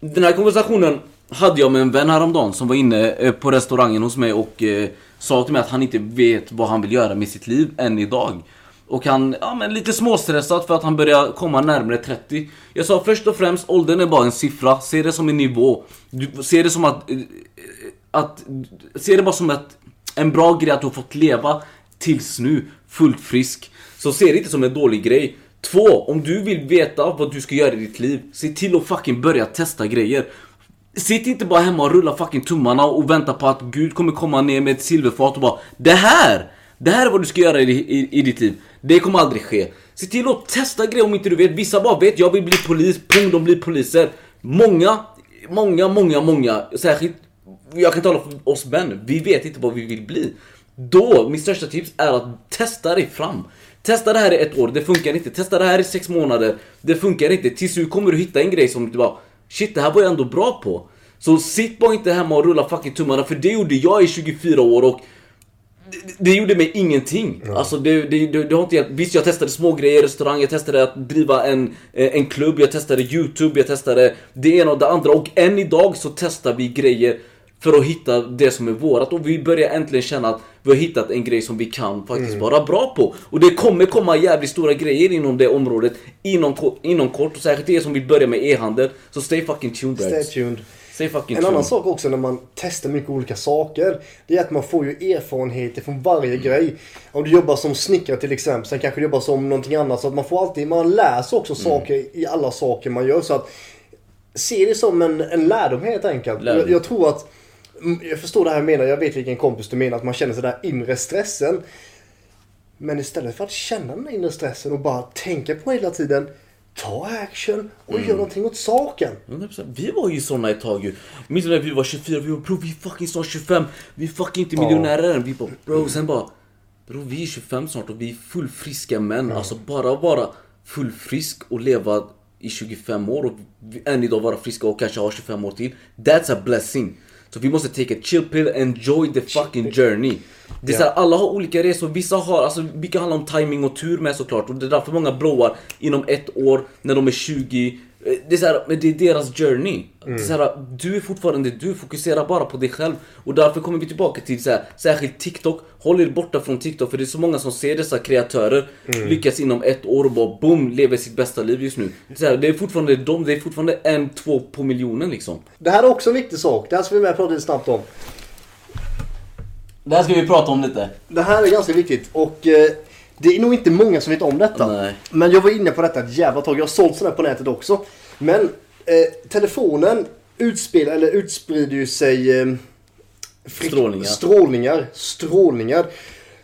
[0.00, 4.02] Den här konversationen hade jag med en vän häromdagen som var inne eh, på restaurangen
[4.02, 4.88] hos mig och eh,
[5.18, 7.98] sa till mig att han inte vet vad han vill göra med sitt liv än
[7.98, 8.42] idag.
[8.88, 12.50] Och han, ja men lite småstressad för att han börjar komma närmare 30.
[12.74, 14.80] Jag sa först och främst, åldern är bara en siffra.
[14.80, 15.84] Se det som en nivå.
[16.10, 17.10] Du, se det som att...
[17.10, 17.22] Eh, eh,
[18.10, 18.44] att
[18.94, 19.76] se det bara som att
[20.16, 21.62] en bra grej att du har fått leva
[21.98, 23.70] tills nu, fullt frisk.
[23.98, 25.36] Så se det inte som en dålig grej.
[25.60, 28.86] Två, om du vill veta vad du ska göra i ditt liv, se till att
[28.86, 30.26] fucking börja testa grejer.
[30.96, 34.42] Sitt inte bara hemma och rulla fucking tummarna och vänta på att Gud kommer komma
[34.42, 36.52] ner med ett silverfat och bara Det här!
[36.78, 38.54] Det här är vad du ska göra i, i, i ditt liv.
[38.80, 39.68] Det kommer aldrig ske.
[39.94, 41.50] Se till att testa grejer om inte du vet.
[41.50, 44.10] Vissa bara vet, jag vill bli polis, pung, de blir poliser.
[44.40, 44.98] Många,
[45.48, 47.16] många, många, många, särskilt,
[47.74, 50.32] jag kan tala för oss män, vi vet inte vad vi vill bli.
[50.74, 53.44] Då, mitt största tips är att testa dig fram.
[53.82, 55.30] Testa det här i ett år, det funkar inte.
[55.30, 57.50] Testa det här i sex månader, det funkar inte.
[57.50, 59.16] Tills du kommer du hitta en grej som du bara
[59.48, 60.88] Shit, det här var jag ändå bra på.
[61.18, 64.62] Så sitt bara inte hemma och rulla fucking tummarna, för det gjorde jag i 24
[64.62, 65.00] år och
[66.18, 67.42] det, gjorde mig ingenting.
[67.46, 67.58] Ja.
[67.58, 68.90] Alltså det, det, det, det, har inte hjälpt.
[68.90, 72.72] Visst jag testade små grejer, restaurang, jag testade att driva en, eh, en klubb, jag
[72.72, 75.10] testade YouTube, jag testade det ena och det andra.
[75.10, 77.18] Och än idag så testar vi grejer
[77.60, 79.12] för att hitta det som är vårat.
[79.12, 82.28] Och vi börjar äntligen känna att vi har hittat en grej som vi kan faktiskt
[82.28, 82.40] mm.
[82.40, 83.14] vara bra på.
[83.30, 85.92] Och det kommer komma jävligt stora grejer inom det området
[86.22, 87.36] inom, inom kort.
[87.36, 88.90] Och särskilt er som vill börja med e-handel.
[89.10, 90.00] Så stay fucking tuned.
[90.00, 90.58] Stay tuned.
[90.92, 91.54] Stay fucking en tuned.
[91.54, 94.00] annan sak också när man testar mycket olika saker.
[94.26, 96.42] Det är att man får ju erfarenheter från varje mm.
[96.42, 96.74] grej.
[97.12, 98.68] Om du jobbar som snickare till exempel.
[98.68, 100.00] Sen kanske du jobbar som någonting annat.
[100.00, 101.64] Så att man får alltid, man lär sig också mm.
[101.64, 103.20] saker i alla saker man gör.
[103.20, 103.50] Så att
[104.34, 106.44] se det som en, en lärdom helt enkelt.
[106.44, 107.35] Jag, jag tror att Mm,
[108.10, 110.42] jag förstår det här menar, jag vet vilken kompis du menar, att man känner sig
[110.42, 111.62] där inre stressen.
[112.78, 116.28] Men istället för att känna den inre stressen och bara tänka på hela tiden.
[116.74, 118.08] Ta action och mm.
[118.08, 119.12] gör någonting åt saken.
[119.64, 120.94] Vi var ju såna ett tag ju.
[121.28, 123.64] Minns när vi var 24, vi var bro vi är fucking snart 25.
[123.94, 125.22] Vi är fucking inte miljonärer än.
[125.22, 126.30] Vi bara bro, sen bara
[126.86, 129.24] Bro vi är 25 snart och vi är fullfriska män.
[129.24, 129.36] Mm.
[129.36, 130.28] Alltså bara vara
[130.64, 132.04] fullfrisk och leva
[132.38, 133.32] i 25 år och
[133.84, 135.74] än idag vara friska och kanske ha 25 år till.
[135.96, 136.96] That's a blessing.
[137.30, 140.18] Så vi måste take a chill pill, enjoy the fucking journey.
[140.60, 140.94] Det är yeah.
[140.94, 144.16] så alla har olika resor, vissa har, alltså mycket handlar om timing och tur med
[144.16, 144.48] såklart.
[144.48, 148.36] Och det är därför många blåar inom ett år, när de är 20, det är,
[148.36, 149.74] så här, men det är deras journey.
[149.74, 149.86] Mm.
[150.00, 150.26] Det är mm.
[150.26, 152.94] så här, du är fortfarande du, fokuserar bara på dig själv.
[153.24, 155.60] Och därför kommer vi tillbaka till så här, särskilt TikTok.
[155.78, 159.08] Håll er borta från TikTok för det är så många som ser dessa kreatörer mm.
[159.08, 161.88] lyckas inom ett år och bara boom, lever sitt bästa liv just nu.
[162.08, 165.10] Det är, så här, det är fortfarande de, det är fortfarande en, två på miljonen
[165.10, 165.38] liksom.
[165.58, 166.66] Det här är också en viktig sak.
[166.70, 167.80] Det här ska vi med prata lite snabbt om.
[169.84, 170.90] Det här ska vi prata om lite.
[171.08, 172.70] Det här är ganska viktigt och eh,
[173.18, 174.66] det är nog inte många som vet om detta.
[174.66, 174.94] Nej.
[175.10, 176.56] Men jag var inne på detta ett jävla tag.
[176.58, 177.84] Jag har sålt sådana på nätet också.
[178.18, 178.40] Men
[178.84, 180.06] eh, telefonen
[180.38, 182.46] utspelar, eller utsprider ju sig eh,
[183.46, 184.04] strålningar.
[184.04, 184.86] strålningar.
[184.92, 185.86] Strålningar.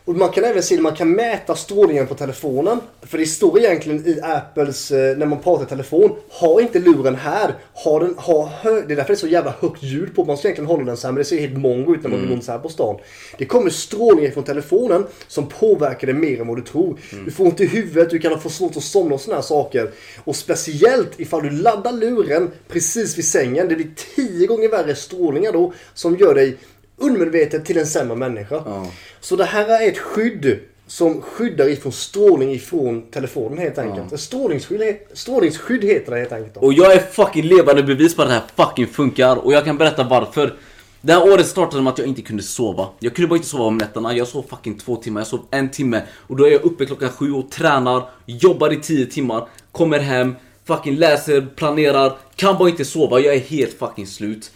[0.04, 2.80] Och man kan även se man kan mäta strålningen på telefonen.
[3.02, 7.14] För det står egentligen i Apples, eh, när man pratar i telefon, ha inte luren
[7.14, 7.54] här.
[7.72, 10.24] Ha den, ha hö det är därför det är så jävla högt ljud på.
[10.24, 12.18] Man ska egentligen hålla den så här, men det ser helt mongo ut när man
[12.18, 12.32] går mm.
[12.32, 12.98] runt så här på stan.
[13.38, 16.98] Det kommer strålningar från telefonen som påverkar dig mer än vad du tror.
[17.12, 17.24] Mm.
[17.24, 19.90] Du får ont i huvudet, du kan få svårt att somna och sådana här saker.
[20.24, 23.68] Och speciellt ifall du laddar luren precis vid sängen.
[23.68, 26.56] Det blir tio gånger värre strålningar då som gör dig
[27.02, 28.62] undermedvetet till en sämre människa.
[28.66, 28.86] Ja.
[29.20, 34.06] Så det här är ett skydd som skyddar ifrån strålning ifrån telefonen helt enkelt.
[34.10, 34.16] Ja.
[34.16, 36.56] Strålningsskydd, strålningsskydd heter det helt enkelt.
[36.56, 39.36] Och jag är fucking levande bevis på att det här fucking funkar.
[39.36, 40.54] Och jag kan berätta varför.
[41.00, 42.88] Det här året startade med att jag inte kunde sova.
[42.98, 44.16] Jag kunde bara inte sova om nätterna.
[44.16, 45.20] Jag sov fucking två timmar.
[45.20, 46.02] Jag sov en timme.
[46.10, 48.08] Och då är jag uppe klockan sju och tränar.
[48.26, 49.48] Jobbar i tio timmar.
[49.72, 50.34] Kommer hem.
[50.64, 52.16] Fucking läser, planerar.
[52.36, 53.20] Kan bara inte sova.
[53.20, 54.50] Jag är helt fucking slut.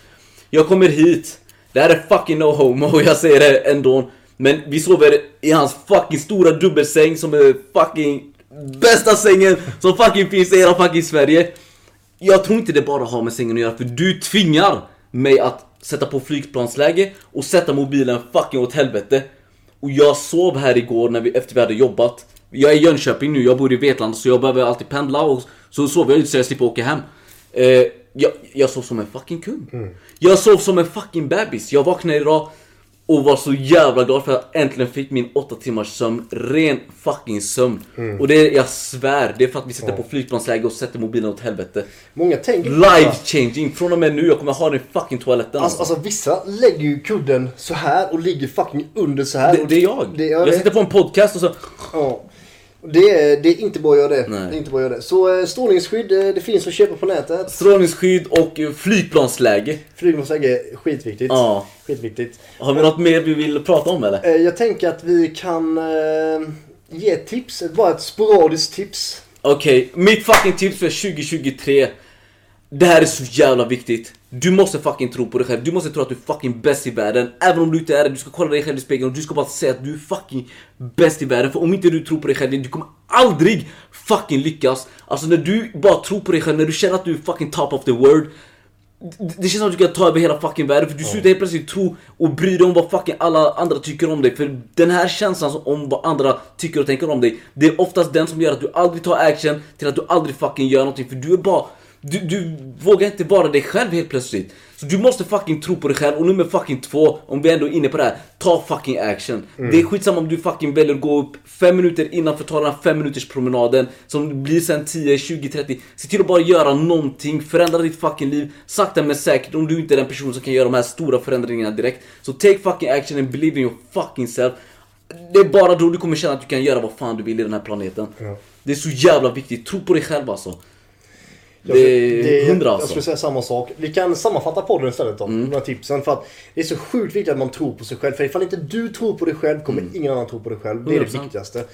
[0.50, 1.38] Jag kommer hit.
[1.76, 4.10] Det här är fucking no homo, jag säger det ändå.
[4.36, 8.32] Men vi sover i hans fucking stora dubbelsäng som är fucking
[8.80, 11.48] bästa sängen som fucking finns i hela fucking Sverige.
[12.18, 15.66] Jag tror inte det bara har med sängen att göra för du tvingar mig att
[15.82, 19.22] sätta på flygplansläge och sätta mobilen fucking åt helvete.
[19.80, 22.26] Och jag sov här igår när vi, efter vi hade jobbat.
[22.50, 25.42] Jag är i Jönköping nu, jag bor i Vetlanda så jag behöver alltid pendla och
[25.70, 26.98] så sover jag inte så jag slipper åka hem.
[27.52, 27.82] Eh,
[28.16, 29.90] jag, jag sov som en fucking kung.
[30.18, 31.72] Jag sov som en fucking bebis.
[31.72, 32.48] Jag vaknade idag
[33.08, 36.26] och var så jävla glad för att jag äntligen fick min 8 timmars sömn.
[36.30, 37.80] Ren fucking sömn.
[38.20, 40.98] Och det är, jag svär, det är för att vi sätter på flygplansläge och sätter
[40.98, 41.84] mobilen åt helvete.
[42.14, 43.72] Många tänker Life changing.
[43.72, 45.62] Från och med nu, jag kommer ha den i fucking toaletten.
[45.62, 49.56] Alltså, alltså vissa lägger ju kudden så här och ligger fucking under så här.
[49.56, 50.06] det, det är jag.
[50.16, 51.50] Det, ja, jag det- sitter på en podcast och så...
[51.92, 52.22] Ja.
[52.92, 54.26] Det är, det är inte bra att göra det.
[54.28, 54.40] Nej.
[54.50, 55.02] det, är inte bra att göra det.
[55.02, 57.50] Så eh, strålningsskydd, eh, det finns att köpa på nätet.
[57.50, 59.78] Strålningsskydd och flygplansläge.
[59.96, 61.32] Flygplansläge skitviktigt.
[61.32, 61.66] Ja.
[61.86, 62.38] Skitviktigt.
[62.58, 64.26] Har vi något mer vi vill prata om eller?
[64.26, 65.80] Eh, Jag tänker att vi kan
[66.90, 69.22] ge ett tips, bara ett sporadiskt tips.
[69.40, 71.88] Okej, mitt fucking tips för 2023.
[72.70, 74.12] Det här är så jävla viktigt.
[74.40, 75.64] Du måste fucking tro på dig själv.
[75.64, 77.32] Du måste tro att du är fucking bäst i världen.
[77.40, 78.10] Även om du inte är det.
[78.10, 79.98] Du ska kolla dig själv i spegeln och du ska bara säga att du är
[79.98, 81.52] fucking bäst i världen.
[81.52, 84.88] För om inte du tror på dig själv, du kommer aldrig fucking lyckas.
[85.06, 87.50] Alltså när du bara tror på dig själv, när du känner att du är fucking
[87.50, 88.26] top of the world.
[89.18, 91.38] Det känns som att du kan ta över hela fucking världen för du slutar helt
[91.38, 94.90] plötsligt tro och bry dig om vad fucking alla andra tycker om dig För den
[94.90, 98.40] här känslan om vad andra tycker och tänker om dig Det är oftast den som
[98.40, 101.32] gör att du aldrig tar action till att du aldrig fucking gör någonting för du
[101.32, 101.64] är bara
[102.10, 104.54] du, du vågar inte vara dig själv helt plötsligt.
[104.76, 106.16] Så du måste fucking tro på dig själv.
[106.16, 109.42] Och nummer fucking två Om vi ändå är inne på det här, ta fucking action.
[109.56, 112.48] Det är skitsamma om du fucking väljer att gå upp fem minuter innan för att
[112.48, 116.26] ta den här fem minuters promenaden Som blir sen 10, 20, 30 Se till att
[116.26, 118.52] bara göra någonting, förändra ditt fucking liv.
[118.66, 121.20] Sakta men säkert om du inte är den person som kan göra de här stora
[121.20, 122.04] förändringarna direkt.
[122.22, 124.52] Så take fucking action and believe in your fucking self.
[125.32, 127.40] Det är bara då du kommer känna att du kan göra vad fan du vill
[127.40, 128.06] i den här planeten.
[128.18, 128.36] Ja.
[128.62, 130.58] Det är så jävla viktigt, tro på dig själv alltså
[131.66, 133.70] Jag- Det är hundra Jag alltså skulle säga samma sak.
[133.76, 135.24] Vi kan sammanfatta podden istället då.
[135.24, 135.50] Mm.
[135.50, 136.02] De här tipsen.
[136.02, 138.12] För att det är så sjukt viktigt att man tror på sig själv.
[138.12, 139.96] För ifall inte du tror på dig själv kommer Mm.
[139.96, 140.84] ingen annan tro på dig själv.
[140.84, 141.22] Det är det 100%.
[141.24, 141.64] viktigaste.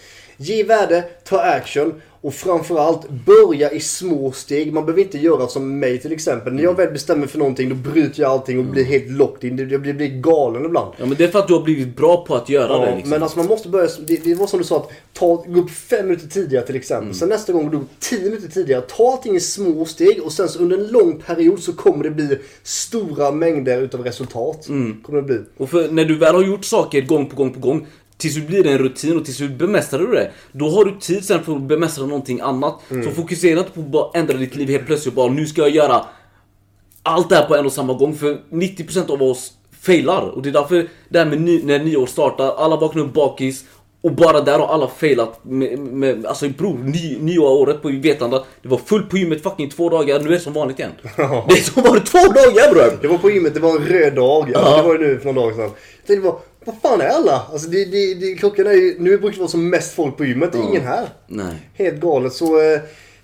[0.42, 4.72] Ge värde, ta action och framförallt börja i små steg.
[4.72, 6.52] Man behöver inte göra som mig till exempel.
[6.52, 9.68] När jag väl bestämmer för någonting då bryter jag allting och blir helt locked in.
[9.70, 10.94] Jag blir, blir galen ibland.
[10.98, 12.94] Ja men det är för att du har blivit bra på att göra det Ja,
[12.94, 13.10] liksom.
[13.10, 15.70] Men alltså man måste börja, det, det var som du sa att ta, gå upp
[15.70, 17.04] fem minuter tidigare till exempel.
[17.04, 17.14] Mm.
[17.14, 18.80] Sen nästa gång gå upp tio minuter tidigare.
[18.80, 22.10] Ta allting i små steg och sen så under en lång period så kommer det
[22.10, 24.68] bli stora mängder utav resultat.
[24.68, 25.02] Mm.
[25.02, 25.40] Kommer det bli.
[25.56, 27.86] Och för när du väl har gjort saker gång på gång på gång
[28.22, 31.24] Tills du blir en rutin och tills du bemästrar du det Då har du tid
[31.24, 32.80] sen för att bemästra någonting annat.
[33.04, 35.70] Så fokusera inte på att bara ändra ditt liv helt plötsligt bara nu ska jag
[35.70, 36.04] göra
[37.02, 38.14] Allt det här på en och samma gång.
[38.14, 40.22] För 90% av oss failar.
[40.22, 43.64] Och det är därför det här med ny, när nyår startar Alla vaknar upp bakis
[44.02, 48.68] och bara där har alla failat med, med, Alltså bror, ny, nyåret på Vetlanda Det
[48.68, 50.92] var fullt på gymmet fucking två dagar, nu är det som vanligt igen.
[51.16, 52.98] Det är som vanligt två dagar bror!
[53.02, 54.54] Jag var på gymmet, det var en röd dag.
[54.54, 55.70] Alltså, det var ju nu för några dagar sedan.
[55.96, 57.46] Jag tänkte bara, vad fan är alla?
[57.52, 60.24] Alltså det, det, det, klockan är ju, nu brukar det vara som mest folk på
[60.24, 60.52] gymmet.
[60.52, 61.08] Det är ingen här.
[61.26, 62.32] Nej Helt galet.
[62.32, 62.80] Så eh,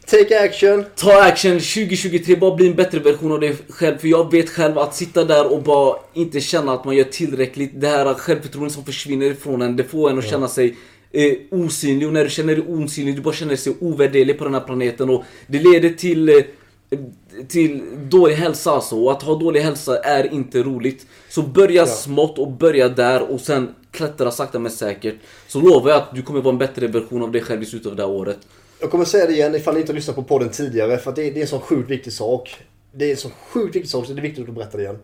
[0.06, 0.84] take action.
[0.96, 3.98] Ta action 2023, bara bli en bättre version av dig själv.
[3.98, 7.80] För jag vet själv att sitta där och bara inte känna att man gör tillräckligt.
[7.80, 10.76] Det här självförtroendet som försvinner ifrån en, det får en att känna sig
[11.12, 12.08] eh, osynlig.
[12.08, 15.10] Och när du känner dig osynlig, du bara känner dig ovärderlig på den här planeten.
[15.10, 16.34] Och det leder till, eh,
[17.48, 18.96] till dålig hälsa alltså.
[18.96, 21.06] Och att ha dålig hälsa är inte roligt.
[21.28, 25.14] Så börja smått och börja där och sen klättra sakta men säkert.
[25.48, 27.90] Så lovar jag att du kommer vara en bättre version av dig själv i slutet
[27.90, 28.38] av det här året.
[28.80, 30.98] Jag kommer säga det igen ifall ni inte har lyssnat på podden tidigare.
[30.98, 32.56] För att det, det är en sån sjukt viktig sak.
[32.92, 34.98] Det är en sån sjukt viktig sak så det är viktigt att berätta det igen.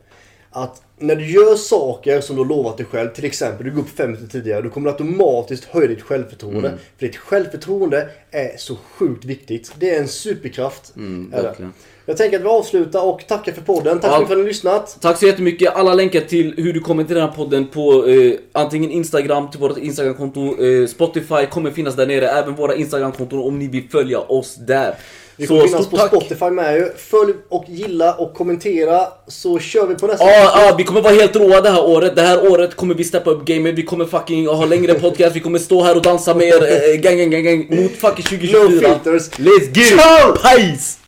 [0.57, 3.81] Att när du gör saker som du har lovat dig själv, till exempel du går
[3.83, 6.79] upp fem minuter tidigare, då kommer du automatiskt höja ditt självförtroende.
[6.99, 9.73] För ditt självförtroende är så sjukt viktigt.
[9.79, 10.97] Det är en superkraft.
[10.97, 11.71] Mm, är det.
[12.07, 14.01] Jag tänker att vi avslutar och tackar för podden.
[14.01, 14.19] Tack så Ja.
[14.19, 14.97] mycket för att ni har lyssnat.
[15.01, 15.75] Tack så jättemycket.
[15.77, 19.61] Alla länkar till hur du kommer till den här podden på eh, antingen Instagram, till
[19.61, 22.29] vårt Instagramkonto, eh, Spotify kommer finnas där nere.
[22.29, 24.95] Även våra Instagramkonton om ni vill följa oss där.
[25.37, 26.09] Vi kommer finnas på tack.
[26.09, 26.89] Spotify med ju.
[26.97, 30.25] Följ och gilla och kommentera så kör vi på nästa.
[30.25, 32.17] Ja, ja, vi kommer vara helt råa det här året.
[32.17, 33.75] Det här året kommer vi steppa upp gamet.
[33.75, 35.37] Vi kommer fucking ha längre podcast.
[35.37, 36.63] Vi kommer stå här och dansa med er.
[36.93, 37.83] Eh, gang, gang, gang, gang.
[37.83, 38.59] Mot fucking 2024.
[38.63, 39.31] No filters.
[39.39, 40.43] Let's get it!
[40.43, 40.99] Peace!